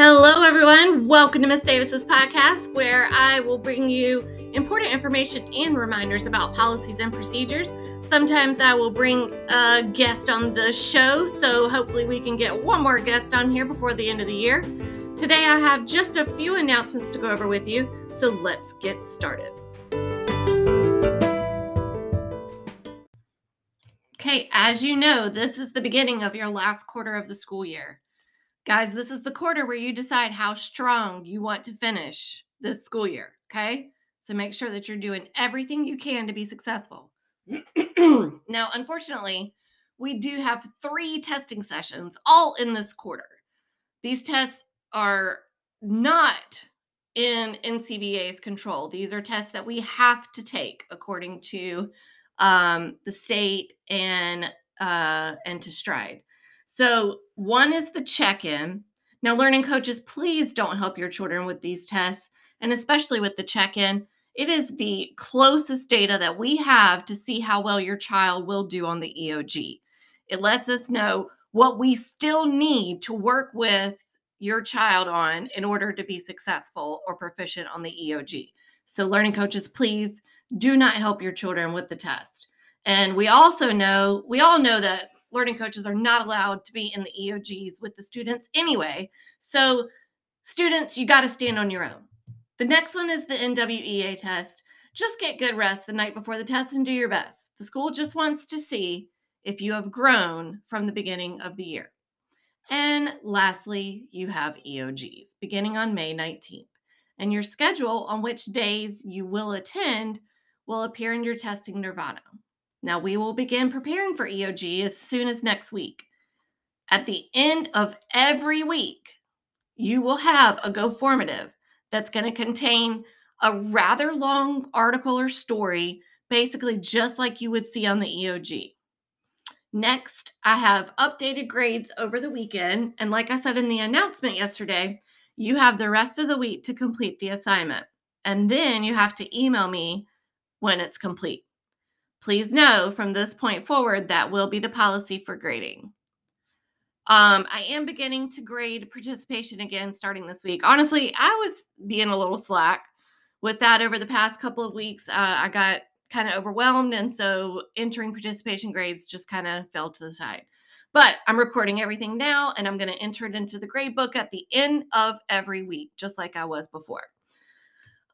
[0.00, 1.08] Hello, everyone.
[1.08, 4.20] Welcome to Miss Davis's podcast, where I will bring you
[4.52, 7.72] important information and reminders about policies and procedures.
[8.02, 12.80] Sometimes I will bring a guest on the show, so hopefully, we can get one
[12.80, 14.62] more guest on here before the end of the year.
[15.16, 19.04] Today, I have just a few announcements to go over with you, so let's get
[19.04, 19.50] started.
[24.20, 27.64] Okay, as you know, this is the beginning of your last quarter of the school
[27.64, 28.00] year.
[28.68, 32.84] Guys, this is the quarter where you decide how strong you want to finish this
[32.84, 33.32] school year.
[33.50, 33.88] Okay.
[34.20, 37.10] So make sure that you're doing everything you can to be successful.
[37.98, 39.54] now, unfortunately,
[39.96, 43.24] we do have three testing sessions all in this quarter.
[44.02, 45.38] These tests are
[45.80, 46.66] not
[47.14, 48.88] in NCVA's control.
[48.88, 51.88] These are tests that we have to take according to
[52.38, 54.44] um, the state and
[54.78, 56.20] uh, and to Stride.
[56.70, 58.84] So, one is the check in.
[59.22, 62.28] Now, learning coaches, please don't help your children with these tests,
[62.60, 64.06] and especially with the check in.
[64.34, 68.64] It is the closest data that we have to see how well your child will
[68.64, 69.80] do on the EOG.
[70.28, 74.04] It lets us know what we still need to work with
[74.38, 78.50] your child on in order to be successful or proficient on the EOG.
[78.84, 80.20] So, learning coaches, please
[80.58, 82.48] do not help your children with the test.
[82.84, 86.92] And we also know, we all know that learning coaches are not allowed to be
[86.94, 89.10] in the EOGs with the students anyway.
[89.40, 89.88] So,
[90.42, 92.04] students, you got to stand on your own.
[92.58, 94.62] The next one is the NWEA test.
[94.94, 97.50] Just get good rest the night before the test and do your best.
[97.58, 99.08] The school just wants to see
[99.44, 101.92] if you have grown from the beginning of the year.
[102.70, 106.66] And lastly, you have EOGs beginning on May 19th.
[107.18, 110.20] And your schedule on which days you will attend
[110.66, 112.20] will appear in your testing Nirvana.
[112.82, 116.04] Now, we will begin preparing for EOG as soon as next week.
[116.90, 119.14] At the end of every week,
[119.76, 121.50] you will have a Go Formative
[121.90, 123.04] that's going to contain
[123.42, 128.74] a rather long article or story, basically just like you would see on the EOG.
[129.72, 132.94] Next, I have updated grades over the weekend.
[132.98, 135.02] And like I said in the announcement yesterday,
[135.36, 137.86] you have the rest of the week to complete the assignment.
[138.24, 140.06] And then you have to email me
[140.60, 141.44] when it's complete.
[142.20, 145.92] Please know from this point forward that will be the policy for grading.
[147.06, 150.60] Um, I am beginning to grade participation again starting this week.
[150.62, 152.84] Honestly, I was being a little slack
[153.40, 155.08] with that over the past couple of weeks.
[155.08, 159.90] Uh, I got kind of overwhelmed, and so entering participation grades just kind of fell
[159.90, 160.42] to the side.
[160.92, 164.16] But I'm recording everything now, and I'm going to enter it into the grade book
[164.16, 167.04] at the end of every week, just like I was before.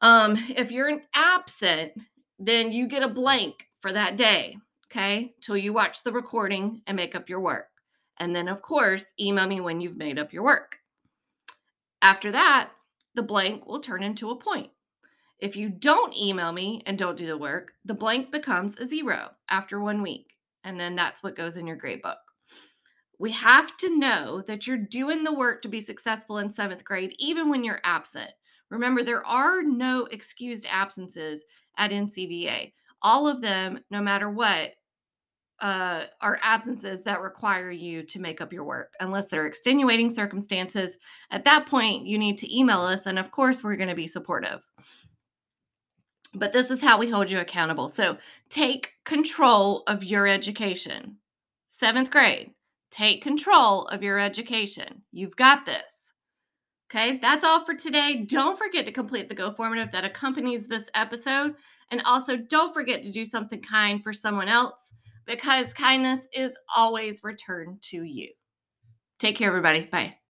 [0.01, 1.93] Um, if you're an absent,
[2.37, 4.57] then you get a blank for that day,
[4.87, 5.35] okay?
[5.41, 7.67] Till you watch the recording and make up your work.
[8.17, 10.77] And then, of course, email me when you've made up your work.
[12.01, 12.71] After that,
[13.13, 14.71] the blank will turn into a point.
[15.37, 19.33] If you don't email me and don't do the work, the blank becomes a zero
[19.49, 20.33] after one week.
[20.63, 22.17] And then that's what goes in your grade book.
[23.19, 27.13] We have to know that you're doing the work to be successful in seventh grade,
[27.19, 28.31] even when you're absent.
[28.71, 31.43] Remember, there are no excused absences
[31.77, 32.71] at NCVA
[33.01, 34.71] all of them, no matter what,
[35.59, 40.97] uh, are absences that require you to make up your work, unless they're extenuating circumstances.
[41.31, 44.07] At that point, you need to email us, and of course, we're going to be
[44.07, 44.61] supportive.
[46.33, 47.87] But this is how we hold you accountable.
[47.87, 48.17] So
[48.49, 51.17] take control of your education.
[51.67, 52.51] Seventh grade,
[52.91, 55.03] take control of your education.
[55.11, 56.04] You've got this.
[56.95, 58.25] Okay, that's all for today.
[58.25, 61.55] Don't forget to complete the Go Formative that accompanies this episode.
[61.91, 64.93] And also, don't forget to do something kind for someone else
[65.25, 68.31] because kindness is always returned to you.
[69.19, 69.81] Take care, everybody.
[69.81, 70.15] Bye.